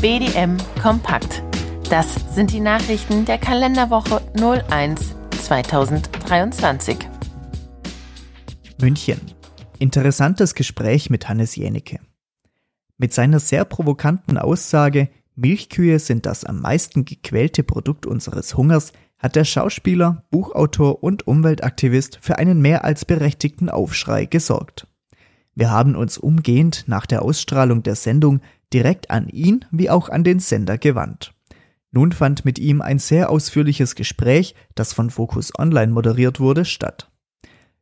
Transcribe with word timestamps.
BDM 0.00 0.56
Kompakt. 0.82 1.44
Das 1.88 2.16
sind 2.34 2.50
die 2.50 2.58
Nachrichten 2.58 3.24
der 3.24 3.38
Kalenderwoche 3.38 4.20
01 4.34 5.14
2023. 5.42 6.96
München. 8.80 9.20
Interessantes 9.78 10.56
Gespräch 10.56 11.08
mit 11.08 11.28
Hannes 11.28 11.54
Jänecke. 11.54 12.00
Mit 12.98 13.12
seiner 13.12 13.38
sehr 13.38 13.64
provokanten 13.64 14.38
Aussage, 14.38 15.08
Milchkühe 15.36 16.00
sind 16.00 16.26
das 16.26 16.44
am 16.44 16.60
meisten 16.60 17.04
gequälte 17.04 17.62
Produkt 17.62 18.06
unseres 18.06 18.56
Hungers, 18.56 18.92
hat 19.18 19.36
der 19.36 19.44
Schauspieler, 19.44 20.24
Buchautor 20.32 21.04
und 21.04 21.28
Umweltaktivist 21.28 22.18
für 22.20 22.38
einen 22.38 22.60
mehr 22.60 22.84
als 22.84 23.04
berechtigten 23.04 23.70
Aufschrei 23.70 24.24
gesorgt. 24.24 24.88
Wir 25.54 25.70
haben 25.70 25.94
uns 25.94 26.18
umgehend 26.18 26.84
nach 26.86 27.06
der 27.06 27.22
Ausstrahlung 27.22 27.82
der 27.82 27.94
Sendung 27.94 28.40
direkt 28.72 29.10
an 29.10 29.28
ihn 29.28 29.64
wie 29.70 29.90
auch 29.90 30.08
an 30.08 30.24
den 30.24 30.38
Sender 30.38 30.78
gewandt. 30.78 31.34
Nun 31.90 32.12
fand 32.12 32.46
mit 32.46 32.58
ihm 32.58 32.80
ein 32.80 32.98
sehr 32.98 33.28
ausführliches 33.28 33.94
Gespräch, 33.94 34.54
das 34.74 34.94
von 34.94 35.10
Focus 35.10 35.52
Online 35.58 35.92
moderiert 35.92 36.40
wurde, 36.40 36.64
statt. 36.64 37.10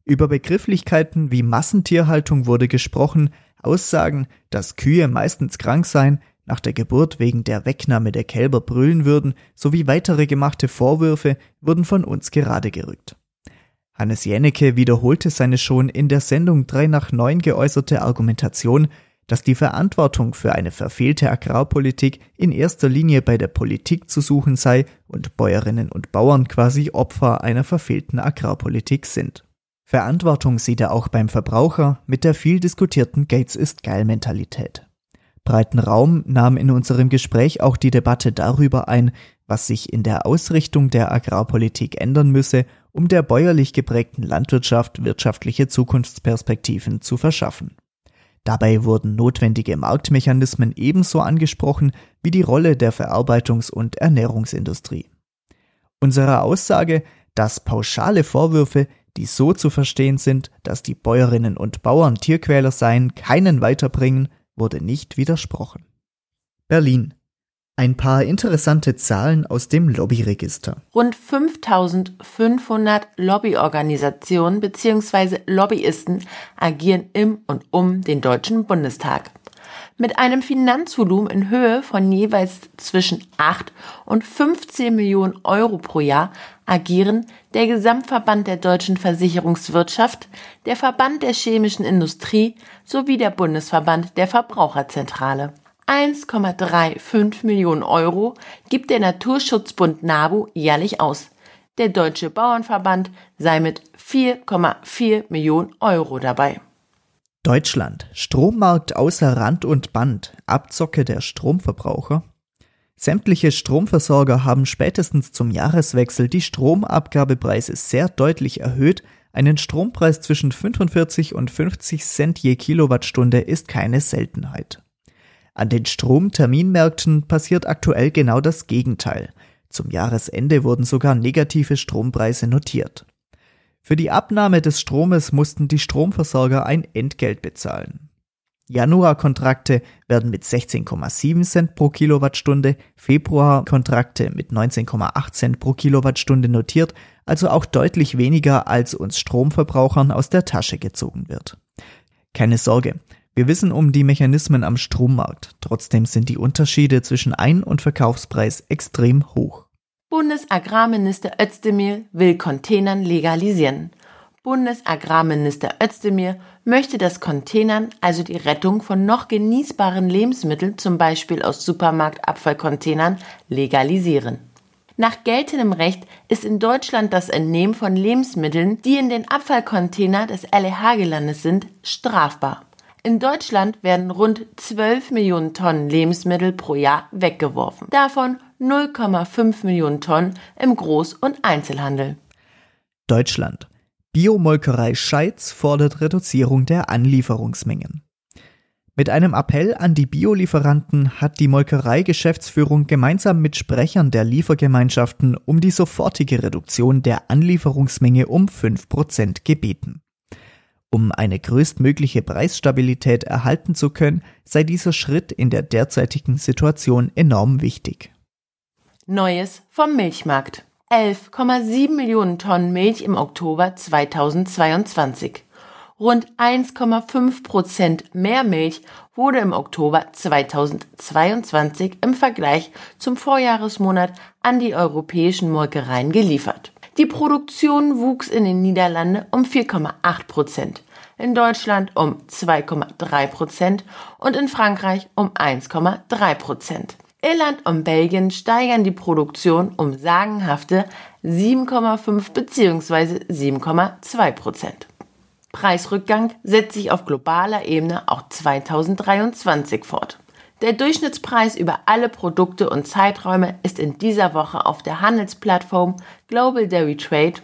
Über 0.05 0.27
Begrifflichkeiten 0.27 1.31
wie 1.31 1.45
Massentierhaltung 1.45 2.47
wurde 2.47 2.67
gesprochen, 2.67 3.31
Aussagen, 3.63 4.27
dass 4.49 4.75
Kühe 4.75 5.07
meistens 5.07 5.59
krank 5.59 5.87
seien, 5.87 6.21
nach 6.47 6.59
der 6.59 6.73
Geburt 6.73 7.21
wegen 7.21 7.45
der 7.45 7.65
Wegnahme 7.65 8.11
der 8.11 8.25
Kälber 8.25 8.61
brüllen 8.61 9.05
würden, 9.05 9.35
sowie 9.55 9.87
weitere 9.87 10.27
gemachte 10.27 10.67
Vorwürfe 10.67 11.37
wurden 11.61 11.85
von 11.85 12.03
uns 12.03 12.33
gerade 12.33 12.73
gerückt. 12.73 13.15
Hannes 14.01 14.25
Jennecke 14.25 14.77
wiederholte 14.77 15.29
seine 15.29 15.59
schon 15.59 15.91
in 15.91 16.09
der 16.09 16.21
Sendung 16.21 16.67
3 16.67 16.87
nach 16.87 17.13
9 17.13 17.41
geäußerte 17.41 18.01
Argumentation, 18.01 18.89
dass 19.27 19.43
die 19.43 19.55
Verantwortung 19.55 20.33
für 20.33 20.55
eine 20.55 20.71
verfehlte 20.71 21.31
Agrarpolitik 21.31 22.19
in 22.37 22.51
erster 22.51 22.89
Linie 22.89 23.21
bei 23.21 23.37
der 23.37 23.49
Politik 23.49 24.09
zu 24.09 24.23
suchen 24.23 24.57
sei 24.57 24.87
und 25.07 25.37
Bäuerinnen 25.37 25.93
und 25.93 26.13
Bauern 26.13 26.49
quasi 26.49 26.91
Opfer 26.93 27.45
einer 27.45 27.63
verfehlten 27.63 28.19
Agrarpolitik 28.19 29.05
sind. 29.05 29.45
Verantwortung 29.85 30.59
sieht 30.59 30.81
er 30.81 30.93
auch 30.93 31.09
beim 31.09 31.29
Verbraucher 31.29 32.01
mit 32.07 32.25
der 32.25 32.35
viel 32.35 32.59
diskutierten 32.59 33.29
Gates 33.29 33.55
ist 33.55 33.83
geil 33.83 34.07
Mentalität. 34.07 34.87
Breiten 35.45 35.79
Raum 35.79 36.25
nahm 36.27 36.57
in 36.57 36.71
unserem 36.71 37.11
Gespräch 37.11 37.61
auch 37.61 37.77
die 37.77 37.91
Debatte 37.91 38.33
darüber 38.33 38.89
ein, 38.89 39.11
was 39.47 39.67
sich 39.67 39.93
in 39.93 40.03
der 40.03 40.27
Ausrichtung 40.27 40.91
der 40.91 41.13
Agrarpolitik 41.13 42.01
ändern 42.01 42.31
müsse, 42.31 42.65
um 42.93 43.09
der 43.09 43.23
bäuerlich 43.23 43.73
geprägten 43.73 44.23
Landwirtschaft 44.23 45.05
wirtschaftliche 45.05 45.69
Zukunftsperspektiven 45.69 47.01
zu 47.01 47.17
verschaffen. 47.17 47.77
Dabei 48.45 48.85
wurden 48.85 49.17
notwendige 49.17 49.77
Marktmechanismen 49.77 50.73
ebenso 50.77 51.21
angesprochen 51.21 51.93
wie 52.23 52.31
die 52.31 52.43
Rolle 52.43 52.77
der 52.77 52.93
Verarbeitungs- 52.93 53.71
und 53.71 53.97
Ernährungsindustrie. 53.97 55.11
Unsere 56.01 56.41
Aussage, 56.41 57.03
dass 57.35 57.65
pauschale 57.65 58.25
Vorwürfe, 58.25 58.89
die 59.17 59.27
so 59.27 59.53
zu 59.53 59.71
verstehen 59.71 60.19
sind, 60.19 60.51
dass 60.63 60.83
die 60.83 60.95
Bäuerinnen 60.95 61.57
und 61.57 61.83
Bauern 61.83 62.15
Tierquäler 62.15 62.71
seien, 62.71 63.15
keinen 63.15 63.61
weiterbringen, 63.61 64.29
wurde 64.57 64.83
nicht 64.83 65.17
widersprochen. 65.17 65.85
Berlin. 66.69 67.15
Ein 67.81 67.97
paar 67.97 68.23
interessante 68.25 68.95
Zahlen 68.95 69.47
aus 69.47 69.69
dem 69.69 69.89
Lobbyregister. 69.89 70.77
Rund 70.95 71.17
5500 71.17 73.09
Lobbyorganisationen 73.17 74.61
bzw. 74.61 75.39
Lobbyisten 75.47 76.23
agieren 76.57 77.07
im 77.15 77.39
und 77.47 77.65
um 77.71 78.03
den 78.03 78.21
Deutschen 78.21 78.67
Bundestag. 78.67 79.31
Mit 79.97 80.19
einem 80.19 80.43
Finanzvolumen 80.43 81.31
in 81.31 81.49
Höhe 81.49 81.83
von 81.83 82.13
jeweils 82.13 82.61
zwischen 82.77 83.25
8 83.39 83.73
und 84.05 84.25
15 84.25 84.95
Millionen 84.95 85.39
Euro 85.45 85.79
pro 85.79 86.01
Jahr 86.01 86.33
agieren 86.67 87.25
der 87.55 87.67
Gesamtverband 87.67 88.47
der 88.47 88.59
deutschen 88.59 88.99
Versicherungswirtschaft, 88.99 90.29
der 90.67 90.77
Verband 90.77 91.23
der 91.23 91.33
chemischen 91.33 91.87
Industrie 91.87 92.57
sowie 92.85 93.17
der 93.17 93.31
Bundesverband 93.31 94.19
der 94.19 94.27
Verbraucherzentrale. 94.27 95.55
1,35 95.91 97.45
Millionen 97.45 97.83
Euro 97.83 98.35
gibt 98.69 98.91
der 98.91 99.01
Naturschutzbund 99.01 100.05
NABU 100.05 100.47
jährlich 100.55 101.01
aus. 101.01 101.31
Der 101.79 101.89
Deutsche 101.89 102.31
Bauernverband 102.31 103.11
sei 103.39 103.59
mit 103.59 103.83
4,4 103.99 105.25
Millionen 105.31 105.75
Euro 105.81 106.21
dabei. 106.21 106.61
Deutschland. 107.43 108.07
Strommarkt 108.13 108.95
außer 108.95 109.37
Rand 109.37 109.65
und 109.65 109.93
Band. 109.93 110.33
Abzocke 110.47 111.05
der 111.05 111.21
Stromverbraucher. 111.21 112.23
Sämtliche 112.95 113.51
Stromversorger 113.51 114.45
haben 114.45 114.67
spätestens 114.67 115.33
zum 115.33 115.51
Jahreswechsel 115.51 116.29
die 116.29 116.43
Stromabgabepreise 116.43 117.75
sehr 117.75 118.09
deutlich 118.09 118.61
erhöht. 118.61 119.03
Einen 119.33 119.57
Strompreis 119.57 120.21
zwischen 120.21 120.53
45 120.53 121.35
und 121.35 121.51
50 121.51 122.05
Cent 122.05 122.39
je 122.39 122.55
Kilowattstunde 122.55 123.41
ist 123.41 123.67
keine 123.67 124.01
Seltenheit. 124.01 124.85
An 125.61 125.69
den 125.69 125.85
Stromterminmärkten 125.85 127.25
passiert 127.25 127.67
aktuell 127.67 128.11
genau 128.11 128.41
das 128.41 128.67
Gegenteil. 128.67 129.29
Zum 129.69 129.91
Jahresende 129.91 130.65
wurden 130.65 130.85
sogar 130.85 131.15
negative 131.15 131.77
Strompreise 131.77 132.47
notiert. 132.47 133.05
Für 133.83 133.95
die 133.95 134.11
Abnahme 134.11 134.63
des 134.63 134.81
Stromes 134.81 135.33
mussten 135.33 135.69
die 135.69 135.79
Stromversorger 135.79 136.65
ein 136.65 136.89
Entgelt 136.95 137.43
bezahlen. 137.43 138.09
Januar-Kontrakte 138.69 139.83
werden 140.09 140.31
mit 140.31 140.45
16,7 140.45 141.43
Cent 141.43 141.75
pro 141.75 141.91
Kilowattstunde, 141.91 142.77
Februar-Kontrakte 142.97 144.31
mit 144.31 144.53
19,8 144.53 145.33
Cent 145.33 145.61
pro 145.61 145.75
Kilowattstunde 145.75 146.49
notiert, 146.49 146.95
also 147.27 147.51
auch 147.51 147.67
deutlich 147.67 148.17
weniger 148.17 148.67
als 148.67 148.95
uns 148.95 149.19
Stromverbrauchern 149.19 150.11
aus 150.11 150.31
der 150.31 150.47
Tasche 150.47 150.79
gezogen 150.79 151.25
wird. 151.29 151.59
Keine 152.33 152.57
Sorge, 152.57 152.95
wir 153.35 153.49
wissen 153.49 153.73
um 153.73 153.93
die 153.93 154.05
Mechanismen 154.05 154.65
am 154.65 154.77
Strommarkt, 154.77 155.57
trotzdem 155.61 156.05
sind 156.05 156.29
die 156.29 156.39
Unterschiede 156.39 157.03
zwischen 157.03 157.33
Ein- 157.33 157.63
und 157.63 157.81
Verkaufspreis 157.81 158.65
extrem 158.69 159.35
hoch. 159.35 159.67
Bundesagrarminister 160.11 161.33
Özdemir 161.41 162.03
will 162.13 162.37
Containern 162.37 163.05
legalisieren. 163.05 163.91
Bundesagrarminister 164.43 165.75
Özdemir 165.83 166.41
möchte 166.65 166.99
das 166.99 167.21
Containern, 167.21 167.91
also 168.01 168.23
die 168.23 168.37
Rettung 168.37 168.83
von 168.83 169.07
noch 169.07 169.29
genießbaren 169.29 170.09
Lebensmitteln, 170.09 170.79
zum 170.79 170.99
Beispiel 170.99 171.43
aus 171.43 171.65
Supermarktabfallcontainern, 171.65 173.19
legalisieren. 173.49 174.39
Nach 174.97 175.25
geltendem 175.25 175.73
Recht 175.73 176.07
ist 176.29 176.45
in 176.45 176.59
Deutschland 176.59 177.13
das 177.13 177.29
Entnehmen 177.29 177.75
von 177.75 177.97
Lebensmitteln, 177.97 178.83
die 178.83 178.99
in 178.99 179.09
den 179.09 179.31
Abfallcontainer 179.31 180.27
des 180.27 180.43
LEH 180.43 180.97
gelandet 180.97 181.37
sind, 181.37 181.67
strafbar. 181.83 182.67
In 183.03 183.19
Deutschland 183.19 183.83
werden 183.83 184.11
rund 184.11 184.47
12 184.57 185.11
Millionen 185.11 185.55
Tonnen 185.55 185.89
Lebensmittel 185.89 186.53
pro 186.53 186.75
Jahr 186.75 187.09
weggeworfen. 187.13 187.87
Davon 187.91 188.37
0,5 188.61 189.65
Millionen 189.65 190.03
Tonnen 190.03 190.35
im 190.61 190.77
Groß- 190.77 191.17
und 191.19 191.43
Einzelhandel. 191.43 192.17
Deutschland. 193.07 193.69
Biomolkerei 194.13 194.95
Scheitz 194.95 195.51
fordert 195.51 196.01
Reduzierung 196.03 196.67
der 196.67 196.91
Anlieferungsmengen. 196.91 198.03
Mit 198.97 199.09
einem 199.09 199.33
Appell 199.33 199.75
an 199.75 199.95
die 199.95 200.05
Biolieferanten 200.05 201.23
hat 201.23 201.41
die 201.41 201.49
Molkerei-Geschäftsführung 201.49 202.87
gemeinsam 202.87 203.41
mit 203.41 203.57
Sprechern 203.57 204.11
der 204.11 204.25
Liefergemeinschaften 204.25 205.39
um 205.47 205.61
die 205.61 205.71
sofortige 205.71 206.43
Reduktion 206.43 207.01
der 207.01 207.31
Anlieferungsmenge 207.31 208.27
um 208.27 208.47
5% 208.47 209.39
gebeten. 209.45 210.03
Um 210.93 211.13
eine 211.13 211.39
größtmögliche 211.39 212.21
Preisstabilität 212.21 213.23
erhalten 213.25 213.77
zu 213.77 213.91
können, 213.91 214.23
sei 214.45 214.65
dieser 214.65 214.93
Schritt 214.93 215.31
in 215.31 215.49
der 215.49 215.63
derzeitigen 215.63 216.37
Situation 216.37 217.13
enorm 217.15 217.61
wichtig. 217.61 218.13
Neues 219.07 219.63
vom 219.71 219.95
Milchmarkt. 219.95 220.65
11,7 220.91 221.95
Millionen 221.95 222.41
Tonnen 222.41 222.73
Milch 222.73 223.03
im 223.03 223.17
Oktober 223.17 223.77
2022. 223.77 225.45
Rund 226.01 226.27
1,5 226.39 227.45
Prozent 227.45 228.15
mehr 228.15 228.43
Milch 228.43 228.83
wurde 229.15 229.39
im 229.39 229.53
Oktober 229.53 230.07
2022 230.11 231.99
im 232.03 232.15
Vergleich 232.15 232.73
zum 232.99 233.17
Vorjahresmonat 233.17 234.15
an 234.43 234.59
die 234.59 234.75
europäischen 234.75 235.51
Molkereien 235.53 236.11
geliefert. 236.11 236.73
Die 236.97 237.07
Produktion 237.07 237.99
wuchs 237.99 238.29
in 238.29 238.45
den 238.45 238.63
Niederlanden 238.63 239.25
um 239.31 239.45
4,8 239.45 240.27
Prozent, 240.27 240.83
in 241.21 241.35
Deutschland 241.35 241.93
um 241.95 242.19
2,3 242.29 243.27
Prozent 243.29 243.85
und 244.19 244.37
in 244.37 244.49
Frankreich 244.49 245.09
um 245.15 245.31
1,3 245.31 246.35
Prozent. 246.35 246.97
Irland 247.23 247.67
und 247.67 247.85
Belgien 247.85 248.31
steigern 248.31 248.83
die 248.83 248.91
Produktion 248.91 249.75
um 249.77 249.97
sagenhafte 249.97 250.87
7,5 251.23 252.33
bzw. 252.33 253.25
7,2 253.31 254.33
Prozent. 254.33 254.87
Preisrückgang 255.53 256.33
setzt 256.43 256.75
sich 256.75 256.91
auf 256.91 257.05
globaler 257.05 257.67
Ebene 257.67 258.05
auch 258.07 258.29
2023 258.29 259.85
fort. 259.85 260.19
Der 260.63 260.75
Durchschnittspreis 260.75 261.57
über 261.57 261.81
alle 261.87 262.09
Produkte 262.09 262.69
und 262.69 262.87
Zeiträume 262.87 263.59
ist 263.63 263.79
in 263.79 263.99
dieser 263.99 264.35
Woche 264.35 264.67
auf 264.67 264.83
der 264.83 265.01
Handelsplattform 265.01 265.97
Global 266.29 266.69
Dairy 266.69 266.97
Trade 266.97 267.35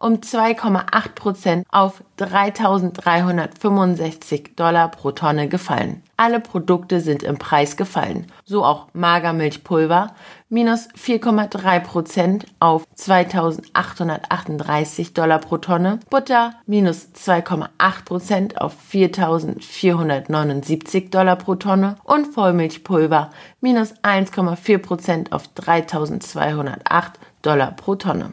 um 0.00 0.14
2,8 0.14 1.14
Prozent 1.14 1.64
auf 1.70 2.02
3.365 2.18 4.56
Dollar 4.56 4.90
pro 4.90 5.12
Tonne 5.12 5.46
gefallen. 5.48 6.02
Alle 6.16 6.40
Produkte 6.40 7.00
sind 7.00 7.22
im 7.22 7.38
Preis 7.38 7.76
gefallen, 7.76 8.26
so 8.44 8.64
auch 8.64 8.88
Magermilchpulver 8.94 10.16
minus 10.48 10.88
4,3 10.90 11.78
Prozent 11.80 12.46
auf 12.58 12.82
2.838 12.96 15.14
Dollar 15.14 15.38
pro 15.38 15.58
Tonne, 15.58 16.00
Butter 16.10 16.54
minus 16.66 17.10
2,8 17.14 18.04
Prozent 18.04 18.60
auf 18.60 18.74
4.479 18.92 21.10
Dollar 21.10 21.36
pro 21.36 21.54
Tonne 21.54 21.94
und 22.04 22.34
Vollmilchpulver 22.34 23.30
minus 23.60 23.94
1,4 24.02 24.78
Prozent 24.78 25.30
auf 25.32 25.44
3.208 25.56 27.12
Dollar 27.42 27.70
pro 27.72 27.94
Tonne. 27.94 28.32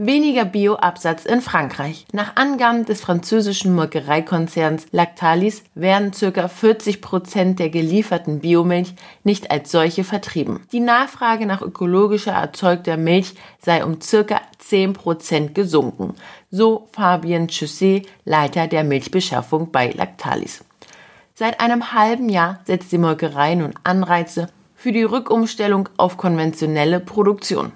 Weniger 0.00 0.44
Bioabsatz 0.44 1.24
in 1.24 1.40
Frankreich. 1.40 2.06
Nach 2.12 2.36
Angaben 2.36 2.84
des 2.84 3.00
französischen 3.00 3.74
Molkereikonzerns 3.74 4.86
Lactalis 4.92 5.64
werden 5.74 6.12
ca. 6.12 6.46
40 6.46 7.00
Prozent 7.00 7.58
der 7.58 7.68
gelieferten 7.68 8.38
Biomilch 8.38 8.94
nicht 9.24 9.50
als 9.50 9.72
solche 9.72 10.04
vertrieben. 10.04 10.60
Die 10.70 10.78
Nachfrage 10.78 11.46
nach 11.46 11.62
ökologischer 11.62 12.30
erzeugter 12.30 12.96
Milch 12.96 13.34
sei 13.60 13.84
um 13.84 13.98
ca. 13.98 14.40
10 14.58 14.92
Prozent 14.92 15.56
gesunken, 15.56 16.14
so 16.48 16.86
Fabien 16.92 17.48
Chusset, 17.48 18.06
Leiter 18.24 18.68
der 18.68 18.84
Milchbeschaffung 18.84 19.72
bei 19.72 19.90
Lactalis. 19.90 20.64
Seit 21.34 21.58
einem 21.58 21.92
halben 21.92 22.28
Jahr 22.28 22.60
setzt 22.66 22.92
die 22.92 22.98
Molkerei 22.98 23.56
nun 23.56 23.74
Anreize 23.82 24.48
für 24.76 24.92
die 24.92 25.02
Rückumstellung 25.02 25.88
auf 25.96 26.16
konventionelle 26.16 27.00
Produktion. 27.00 27.72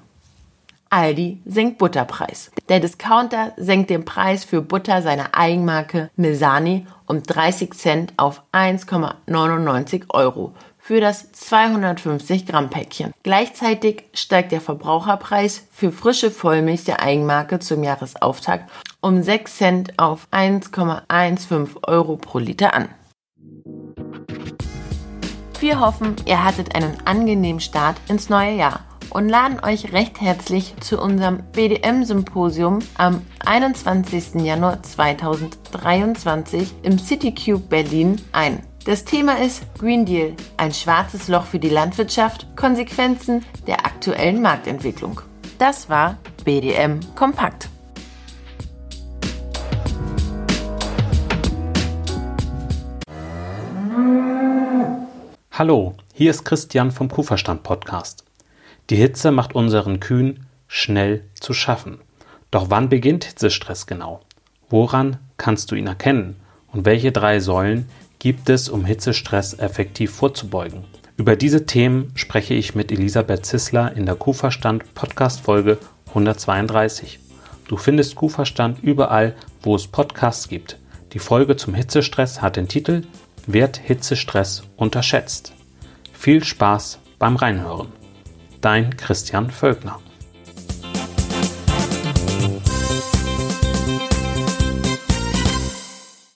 Aldi 0.93 1.41
senkt 1.47 1.79
Butterpreis. 1.79 2.50
Der 2.69 2.79
Discounter 2.79 3.53
senkt 3.56 3.89
den 3.89 4.05
Preis 4.05 4.44
für 4.44 4.61
Butter 4.61 5.00
seiner 5.00 5.35
Eigenmarke 5.35 6.11
Milsani 6.17 6.87
um 7.06 7.23
30 7.23 7.73
Cent 7.73 8.12
auf 8.19 8.43
1,99 8.53 10.11
Euro 10.11 10.53
für 10.79 11.00
das 11.00 11.33
250 11.33 12.44
Gramm 12.47 12.69
Päckchen. 12.69 13.12
Gleichzeitig 13.23 14.05
steigt 14.12 14.53
der 14.53 14.61
Verbraucherpreis 14.61 15.67
für 15.71 15.93
frische 15.93 16.31
Vollmilch 16.31 16.85
der 16.85 17.00
Eigenmarke 17.00 17.59
zum 17.59 17.83
Jahresauftakt 17.83 18.71
um 19.00 19.23
6 19.23 19.56
Cent 19.56 19.99
auf 19.99 20.29
1,15 20.31 21.85
Euro 21.87 22.17
pro 22.17 22.39
Liter 22.39 22.75
an. 22.75 22.89
Wir 25.59 25.81
hoffen, 25.81 26.17
ihr 26.27 26.44
hattet 26.44 26.75
einen 26.75 26.99
angenehmen 27.06 27.61
Start 27.61 27.97
ins 28.09 28.29
neue 28.29 28.56
Jahr 28.56 28.81
und 29.12 29.29
laden 29.29 29.62
euch 29.62 29.93
recht 29.93 30.20
herzlich 30.20 30.75
zu 30.81 31.00
unserem 31.00 31.43
BDM-Symposium 31.53 32.79
am 32.97 33.23
21. 33.44 34.43
Januar 34.43 34.82
2023 34.82 36.75
im 36.82 36.99
CityCube 36.99 37.69
Berlin 37.69 38.20
ein. 38.32 38.62
Das 38.85 39.05
Thema 39.05 39.38
ist 39.38 39.62
Green 39.79 40.06
Deal, 40.06 40.35
ein 40.56 40.73
schwarzes 40.73 41.29
Loch 41.29 41.44
für 41.44 41.59
die 41.59 41.69
Landwirtschaft, 41.69 42.49
Konsequenzen 42.56 43.44
der 43.67 43.87
aktuellen 43.87 44.43
Marktentwicklung. 44.43 45.20
Das 45.58 45.88
war 45.88 46.19
BDM 46.44 46.99
Kompakt. 47.15 47.69
Hallo, 55.53 55.94
hier 56.15 56.31
ist 56.31 56.44
Christian 56.44 56.91
vom 56.91 57.08
Kuhverstand 57.08 57.62
Podcast. 57.62 58.25
Die 58.90 58.96
Hitze 58.96 59.31
macht 59.31 59.55
unseren 59.55 60.00
Kühen 60.00 60.46
schnell 60.67 61.25
zu 61.34 61.52
schaffen. 61.52 61.99
Doch 62.50 62.69
wann 62.69 62.88
beginnt 62.88 63.25
Hitzestress 63.25 63.87
genau? 63.87 64.20
Woran 64.69 65.19
kannst 65.37 65.70
du 65.70 65.75
ihn 65.75 65.87
erkennen? 65.87 66.37
Und 66.73 66.84
welche 66.84 67.12
drei 67.12 67.40
Säulen 67.40 67.87
gibt 68.19 68.49
es, 68.49 68.69
um 68.69 68.84
Hitzestress 68.84 69.58
effektiv 69.58 70.12
vorzubeugen? 70.12 70.84
Über 71.17 71.37
diese 71.37 71.67
Themen 71.67 72.11
spreche 72.14 72.55
ich 72.55 72.75
mit 72.75 72.90
Elisabeth 72.90 73.46
Zissler 73.46 73.94
in 73.94 74.06
der 74.06 74.14
Kuhverstand 74.14 74.94
Podcast 74.94 75.40
Folge 75.40 75.79
132. 76.08 77.19
Du 77.69 77.76
findest 77.76 78.17
Kuhverstand 78.17 78.82
überall, 78.82 79.34
wo 79.62 79.75
es 79.76 79.87
Podcasts 79.87 80.49
gibt. 80.49 80.79
Die 81.12 81.19
Folge 81.19 81.56
zum 81.56 81.75
Hitzestress 81.75 82.43
hat 82.43 82.56
den 82.56 82.69
Titel 82.69 83.02
Wird 83.46 83.76
Hitzestress 83.76 84.62
unterschätzt? 84.76 85.52
Viel 86.12 86.43
Spaß 86.43 86.99
beim 87.19 87.37
Reinhören. 87.37 88.01
Dein 88.62 88.97
Christian 88.97 89.50
Völkner. 89.50 89.99